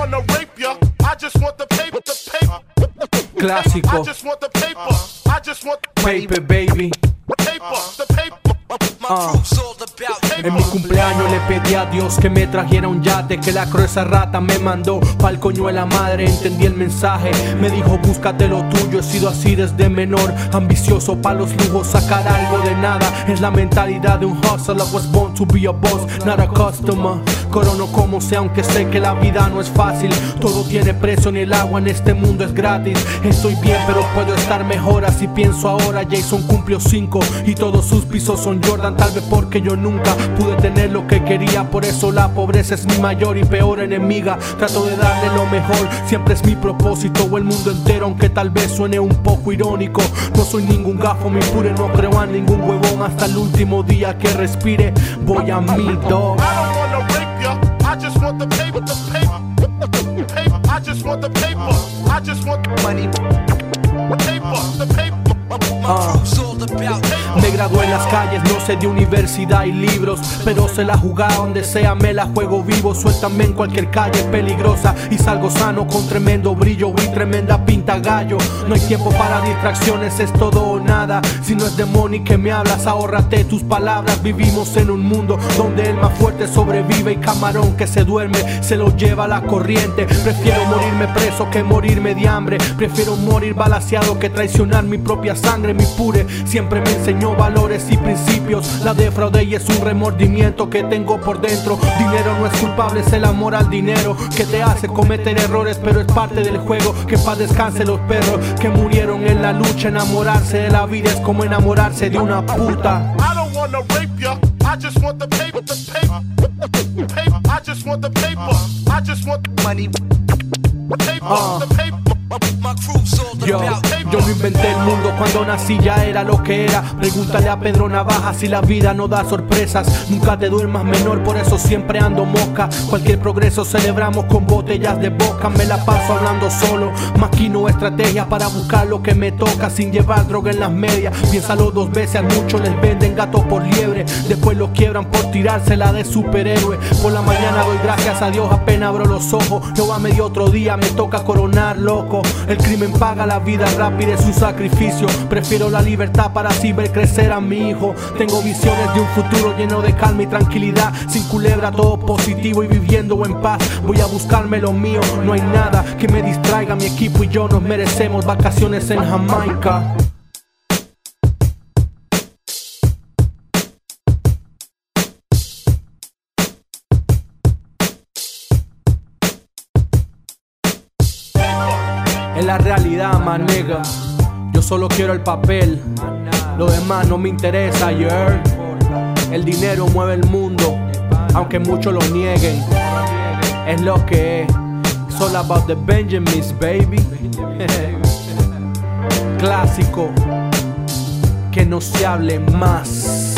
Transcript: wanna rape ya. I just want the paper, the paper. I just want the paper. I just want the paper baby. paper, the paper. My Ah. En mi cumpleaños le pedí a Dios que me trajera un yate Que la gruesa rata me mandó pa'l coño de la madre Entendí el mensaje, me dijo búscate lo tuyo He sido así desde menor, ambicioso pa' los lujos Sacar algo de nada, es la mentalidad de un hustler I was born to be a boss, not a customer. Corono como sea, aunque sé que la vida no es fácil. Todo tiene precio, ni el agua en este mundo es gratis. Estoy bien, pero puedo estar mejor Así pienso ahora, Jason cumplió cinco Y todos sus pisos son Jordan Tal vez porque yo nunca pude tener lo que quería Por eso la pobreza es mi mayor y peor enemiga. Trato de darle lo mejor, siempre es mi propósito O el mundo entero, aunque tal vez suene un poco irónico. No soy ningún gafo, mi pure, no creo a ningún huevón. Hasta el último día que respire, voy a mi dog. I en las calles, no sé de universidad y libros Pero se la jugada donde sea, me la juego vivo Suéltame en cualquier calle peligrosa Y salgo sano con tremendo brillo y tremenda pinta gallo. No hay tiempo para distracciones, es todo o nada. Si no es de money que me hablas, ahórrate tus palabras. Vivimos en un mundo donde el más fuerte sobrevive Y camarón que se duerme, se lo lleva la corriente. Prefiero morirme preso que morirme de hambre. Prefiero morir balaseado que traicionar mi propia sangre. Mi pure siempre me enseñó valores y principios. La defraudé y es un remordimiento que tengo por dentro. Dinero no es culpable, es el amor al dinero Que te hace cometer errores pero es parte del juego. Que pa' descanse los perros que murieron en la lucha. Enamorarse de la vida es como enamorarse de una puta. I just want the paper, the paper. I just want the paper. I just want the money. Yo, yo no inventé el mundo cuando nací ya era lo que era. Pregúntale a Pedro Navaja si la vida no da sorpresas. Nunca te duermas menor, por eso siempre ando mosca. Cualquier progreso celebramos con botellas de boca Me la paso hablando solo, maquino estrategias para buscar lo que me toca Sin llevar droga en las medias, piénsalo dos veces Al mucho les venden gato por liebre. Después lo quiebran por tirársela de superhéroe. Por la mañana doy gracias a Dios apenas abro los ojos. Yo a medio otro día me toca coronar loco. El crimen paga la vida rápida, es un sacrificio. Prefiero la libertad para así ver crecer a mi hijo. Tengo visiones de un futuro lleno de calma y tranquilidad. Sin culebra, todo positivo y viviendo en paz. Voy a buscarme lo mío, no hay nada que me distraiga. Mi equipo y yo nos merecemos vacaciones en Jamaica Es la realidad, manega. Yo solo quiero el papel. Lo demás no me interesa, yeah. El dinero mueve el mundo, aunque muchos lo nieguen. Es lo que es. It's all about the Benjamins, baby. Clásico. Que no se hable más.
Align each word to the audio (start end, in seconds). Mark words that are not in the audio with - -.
wanna 0.00 0.20
rape 0.34 0.58
ya. 0.58 0.76
I 1.04 1.14
just 1.14 1.36
want 1.40 1.58
the 1.58 1.66
paper, 1.66 2.00
the 2.04 2.16
paper. 2.32 2.60
I 3.52 4.02
just 4.02 4.24
want 4.24 4.40
the 4.40 4.48
paper. 4.48 4.94
I 5.30 5.40
just 5.40 5.64
want 5.64 5.82
the 5.82 6.02
paper 6.02 6.40
baby. 6.40 6.90
paper, 7.38 7.80
the 7.98 8.06
paper. 8.16 8.36
My 9.00 9.08
Ah. 9.10 9.42
En 10.42 10.54
mi 10.54 10.62
cumpleaños 10.62 11.30
le 11.30 11.38
pedí 11.40 11.74
a 11.74 11.84
Dios 11.86 12.16
que 12.18 12.30
me 12.30 12.46
trajera 12.46 12.88
un 12.88 13.02
yate 13.02 13.38
Que 13.38 13.52
la 13.52 13.66
gruesa 13.66 14.04
rata 14.04 14.40
me 14.40 14.58
mandó 14.58 15.00
pa'l 15.18 15.38
coño 15.38 15.66
de 15.66 15.72
la 15.74 15.86
madre 15.86 16.26
Entendí 16.26 16.66
el 16.66 16.74
mensaje, 16.74 17.30
me 17.60 17.70
dijo 17.70 17.98
búscate 17.98 18.48
lo 18.48 18.64
tuyo 18.70 19.00
He 19.00 19.02
sido 19.02 19.28
así 19.28 19.54
desde 19.54 19.88
menor, 19.88 20.34
ambicioso 20.52 21.20
pa' 21.20 21.34
los 21.34 21.54
lujos 21.56 21.88
Sacar 21.88 22.26
algo 22.26 22.58
de 22.60 22.74
nada, 22.76 23.24
es 23.28 23.40
la 23.40 23.50
mentalidad 23.50 24.18
de 24.18 24.26
un 24.26 24.38
hustler 24.38 24.80
I 24.80 24.94
was 24.94 25.06
born 25.06 25.34
to 25.34 25.44
be 25.44 25.66
a 25.66 25.72
boss, 25.72 26.06
not 26.24 26.40
a 26.40 26.46
customer. 26.46 27.20
Corono 27.50 27.86
como 27.92 28.20
sea, 28.20 28.38
aunque 28.38 28.62
sé 28.62 28.88
que 28.88 29.00
la 29.00 29.14
vida 29.14 29.48
no 29.48 29.60
es 29.60 29.68
fácil. 29.68 30.10
Todo 30.40 30.62
tiene 30.64 30.94
precio, 30.94 31.32
ni 31.32 31.40
el 31.40 31.52
agua 31.52 31.80
en 31.80 31.88
este 31.88 32.14
mundo 32.14 32.44
es 32.44 32.54
gratis. 32.54 32.98
Estoy 33.24 33.56
bien, 33.56 33.78
pero 33.86 34.06
puedo 34.14 34.34
estar 34.34 34.64
mejor 34.64 35.04
Así 35.04 35.28
pienso 35.28 35.68
ahora, 35.68 36.02
Jason 36.08 36.42
cumplió 36.42 36.80
cinco 36.80 37.20
Y 37.46 37.54
todos 37.54 37.86
sus 37.86 38.04
pisos 38.04 38.40
son 38.40 38.62
Jordan 38.62 38.96
Tal 38.96 39.12
vez 39.12 39.24
porque 39.28 39.60
yo 39.60 39.76
nunca 39.76 40.14
pude 40.30 40.56
tener 40.56 40.90
lo 40.90 41.06
que 41.06 41.22
quería 41.24 41.70
Por 41.70 41.84
eso 41.84 42.12
la 42.12 42.28
pobreza 42.28 42.74
es 42.74 42.86
mi 42.86 42.98
mayor 42.98 43.38
y 43.38 43.44
peor 43.44 43.80
enemiga. 43.80 44.38
Trato 44.58 44.84
de 44.86 44.96
darle 44.96 45.34
lo 45.34 45.46
mejor, 45.46 45.88
siempre 46.06 46.34
es 46.34 46.44
mi 46.44 46.56
propósito 46.56 47.24
O 47.30 47.38
el 47.38 47.44
mundo 47.44 47.70
entero, 47.70 48.06
aunque 48.06 48.28
tal 48.28 48.50
vez 48.50 48.70
suene 48.70 48.98
un 48.98 49.14
poco 49.22 49.52
irónico. 49.52 50.02
No 50.36 50.44
soy 50.44 50.64
ningún 50.64 50.98
gafo, 50.98 51.30
mi 51.30 51.40
pure, 51.40 51.72
no 51.72 51.92
creo 51.92 52.18
a 52.18 52.26
ningún 52.26 52.60
huevón. 52.60 53.02
Hasta 53.02 53.26
el 53.26 53.36
último 53.36 53.82
día 53.82 54.16
que 54.18 54.28
respire, 54.32 54.92
voy 55.24 55.50
a 55.50 55.60
mi 55.60 55.96
dog. 56.08 56.38
I 66.90 66.99
en 67.60 67.90
las 67.90 68.06
calles, 68.06 68.42
no 68.44 68.58
sé 68.58 68.76
de 68.76 68.86
universidad 68.86 69.64
y 69.64 69.72
libros 69.72 70.18
Pero 70.46 70.66
se 70.66 70.82
la 70.82 70.96
jugada 70.96 71.36
donde 71.36 71.62
sea, 71.62 71.94
me 71.94 72.14
la 72.14 72.24
juego 72.24 72.62
vivo 72.62 72.94
Suéltame 72.94 73.44
en 73.44 73.52
cualquier 73.52 73.90
calle 73.90 74.22
peligrosa 74.24 74.94
Y 75.10 75.18
salgo 75.18 75.50
sano 75.50 75.86
con 75.86 76.08
tremendo 76.08 76.54
brillo 76.54 76.90
y 76.90 77.08
tremenda 77.08 77.62
pinta 77.64 77.98
gallo. 77.98 78.38
No 78.66 78.74
hay 78.74 78.80
tiempo 78.80 79.10
para 79.10 79.40
distracciones, 79.42 80.18
es 80.20 80.32
todo 80.32 80.62
o 80.62 80.80
nada. 80.80 81.20
Si 81.42 81.54
no 81.54 81.66
es 81.66 81.76
de 81.76 81.84
money 81.84 82.20
que 82.20 82.36
me 82.36 82.52
hablas, 82.52 82.86
ahórrate 82.86 83.44
tus 83.44 83.62
palabras. 83.62 84.22
Vivimos 84.22 84.76
en 84.76 84.90
un 84.90 85.00
mundo 85.00 85.38
donde 85.56 85.88
el 85.88 85.96
más 85.96 86.12
fuerte 86.18 86.46
sobrevive 86.46 87.12
Y 87.12 87.16
camarón 87.16 87.76
que 87.76 87.86
se 87.86 88.04
duerme, 88.04 88.38
se 88.62 88.76
lo 88.76 88.96
lleva 88.96 89.26
la 89.26 89.42
corriente. 89.42 90.06
Prefiero 90.06 90.64
morirme 90.66 91.08
preso 91.08 91.48
que 91.50 91.62
morirme 91.62 92.14
de 92.14 92.28
hambre. 92.28 92.58
Prefiero 92.76 93.16
morir 93.16 93.54
balaseado 93.54 94.18
que 94.18 94.30
traicionar 94.30 94.84
mi 94.84 94.98
propia 94.98 95.34
sangre. 95.36 95.74
Mi 95.74 95.84
pure 95.96 96.26
siempre 96.44 96.80
me 96.80 96.92
enseñó 96.92 97.34
valores 97.50 97.86
y 97.90 97.96
principios. 97.96 98.80
La 98.84 98.94
defraudé 98.94 99.44
y 99.44 99.54
es 99.54 99.68
un 99.68 99.80
remordimiento 99.84 100.70
que 100.70 100.84
tengo 100.84 101.20
por 101.20 101.40
dentro. 101.40 101.78
Dinero 101.98 102.38
no 102.38 102.46
es 102.46 102.52
culpable, 102.58 103.00
es 103.00 103.12
el 103.12 103.24
amor 103.24 103.54
al 103.54 103.68
dinero 103.68 104.16
Que 104.36 104.44
te 104.44 104.62
hace 104.62 104.88
cometer 104.88 105.38
errores 105.38 105.78
pero 105.82 106.00
es 106.00 106.06
parte 106.06 106.42
del 106.42 106.58
juego. 106.58 106.94
Que 107.06 107.18
pa' 107.18 107.34
descanse 107.34 107.84
los 107.84 108.00
perros 108.00 108.38
que 108.60 108.68
murieron 108.68 109.26
en 109.26 109.42
la 109.42 109.52
lucha. 109.52 109.88
Enamorarse 109.88 110.58
de 110.58 110.70
la 110.70 110.86
vida 110.86 111.10
es 111.10 111.20
como 111.20 111.44
enamorarse 111.44 112.10
de 112.10 112.18
una 112.18 112.44
puta. 112.44 113.14
I 114.62 114.76
just 114.76 115.02
want 115.02 115.18
the 115.18 115.26
paper, 115.26 115.62
the 115.62 115.74
paper. 115.92 117.40
I 117.48 117.60
just 117.60 117.84
want 117.84 118.02
the 118.02 118.10
paper. 118.10 118.54
I 118.88 119.00
just 119.00 119.26
want 119.26 119.42
the 119.42 119.62
money. 119.64 119.88
Yo, 123.46 123.60
yo 124.10 124.20
no 124.20 124.30
inventé 124.30 124.70
el 124.70 124.78
mundo 124.78 125.12
cuando 125.16 125.44
nací 125.44 125.78
ya 125.78 126.04
era 126.04 126.22
lo 126.22 126.42
que 126.42 126.64
era. 126.64 126.82
Pregúntale 126.82 127.48
a 127.48 127.58
Pedro 127.58 127.88
Navaja 127.88 128.34
si 128.34 128.48
la 128.48 128.60
vida 128.60 128.92
no 128.94 129.08
da 129.08 129.24
sorpresas. 129.24 130.10
Nunca 130.10 130.38
te 130.38 130.48
duermas 130.48 130.84
menor, 130.84 131.22
por 131.22 131.36
eso 131.36 131.58
siempre 131.58 131.98
ando 131.98 132.24
mosca. 132.24 132.68
Cualquier 132.88 133.18
progreso 133.18 133.64
celebramos 133.64 134.26
con 134.26 134.46
botellas 134.46 135.00
de 135.00 135.10
boca 135.10 135.48
Me 135.48 135.64
la 135.64 135.84
paso 135.84 136.14
hablando 136.14 136.50
solo, 136.50 136.92
maquino 137.18 137.68
estrategias 137.68 138.26
para 138.26 138.48
buscar 138.48 138.86
lo 138.86 139.02
que 139.02 139.14
me 139.14 139.32
toca 139.32 139.70
Sin 139.70 139.92
llevar 139.92 140.26
droga 140.26 140.50
en 140.50 140.60
las 140.60 140.70
medias, 140.70 141.16
piénsalo 141.30 141.70
dos 141.70 141.90
veces 141.90 142.16
Al 142.16 142.24
mucho 142.24 142.58
les 142.58 142.78
venden 142.80 143.14
gato 143.14 143.46
por 143.46 143.62
liebre. 143.62 144.04
Después 144.28 144.56
lo 144.56 144.72
quiebran 144.72 145.06
por 145.06 145.30
tirársela 145.30 145.92
de 145.92 146.04
superhéroe. 146.04 146.78
Por 147.02 147.12
la 147.12 147.22
mañana 147.22 147.64
doy 147.64 147.78
gracias 147.82 148.22
a 148.22 148.30
Dios 148.30 148.50
apenas 148.50 148.88
abro 148.88 149.04
los 149.04 149.32
ojos. 149.32 149.62
Yo 149.74 149.92
a 149.92 149.98
medio 149.98 150.26
otro 150.26 150.48
día 150.48 150.76
me 150.76 150.86
toca 150.90 151.24
coronar 151.24 151.78
loco. 151.78 152.22
El 152.48 152.58
crimen 152.58 152.92
paga 152.92 153.26
la 153.30 153.38
vida 153.38 153.64
rápida, 153.78 154.14
es 154.14 154.24
un 154.24 154.34
sacrificio. 154.34 155.06
Prefiero 155.28 155.70
la 155.70 155.80
libertad 155.80 156.32
para 156.32 156.48
así 156.48 156.72
ver 156.72 156.90
crecer 156.90 157.30
a 157.30 157.40
mi 157.40 157.70
hijo. 157.70 157.94
Tengo 158.18 158.42
visiones 158.42 158.92
de 158.92 159.00
un 159.00 159.06
futuro 159.06 159.56
lleno 159.56 159.80
de 159.82 159.94
calma 159.94 160.24
y 160.24 160.26
tranquilidad. 160.26 160.92
Sin 161.08 161.22
culebra, 161.28 161.70
todo 161.70 161.96
positivo 162.00 162.64
y 162.64 162.66
viviendo 162.66 163.24
en 163.24 163.40
paz. 163.40 163.60
Voy 163.86 164.00
a 164.00 164.06
buscarme 164.06 164.58
lo 164.58 164.72
mío, 164.72 165.00
no 165.24 165.32
hay 165.32 165.42
nada 165.42 165.84
que 165.96 166.08
me 166.08 166.22
distraiga. 166.22 166.74
Mi 166.74 166.86
equipo 166.86 167.22
y 167.22 167.28
yo 167.28 167.46
nos 167.46 167.62
merecemos 167.62 168.26
vacaciones 168.26 168.90
en 168.90 168.98
Jamaica 168.98 169.94
Es 182.40 182.46
la 182.46 182.56
realidad, 182.56 183.20
manega. 183.20 183.82
Yo 184.54 184.62
solo 184.62 184.88
quiero 184.88 185.12
el 185.12 185.20
papel. 185.20 185.78
Lo 186.56 186.70
demás 186.70 187.06
no 187.06 187.18
me 187.18 187.28
interesa, 187.28 187.92
yeah. 187.92 188.42
El 189.30 189.44
dinero 189.44 189.86
mueve 189.88 190.14
el 190.14 190.24
mundo, 190.24 190.74
aunque 191.34 191.58
muchos 191.58 191.92
lo 191.92 192.00
nieguen. 192.14 192.64
Es 193.66 193.82
lo 193.82 194.06
que 194.06 194.44
es. 194.44 194.48
It's 195.10 195.20
all 195.20 195.36
about 195.36 195.66
the 195.66 195.74
Benjamins, 195.74 196.54
baby. 196.58 196.96
Clásico. 199.38 200.08
Que 201.52 201.66
no 201.66 201.78
se 201.78 202.06
hable 202.06 202.38
más. 202.38 203.29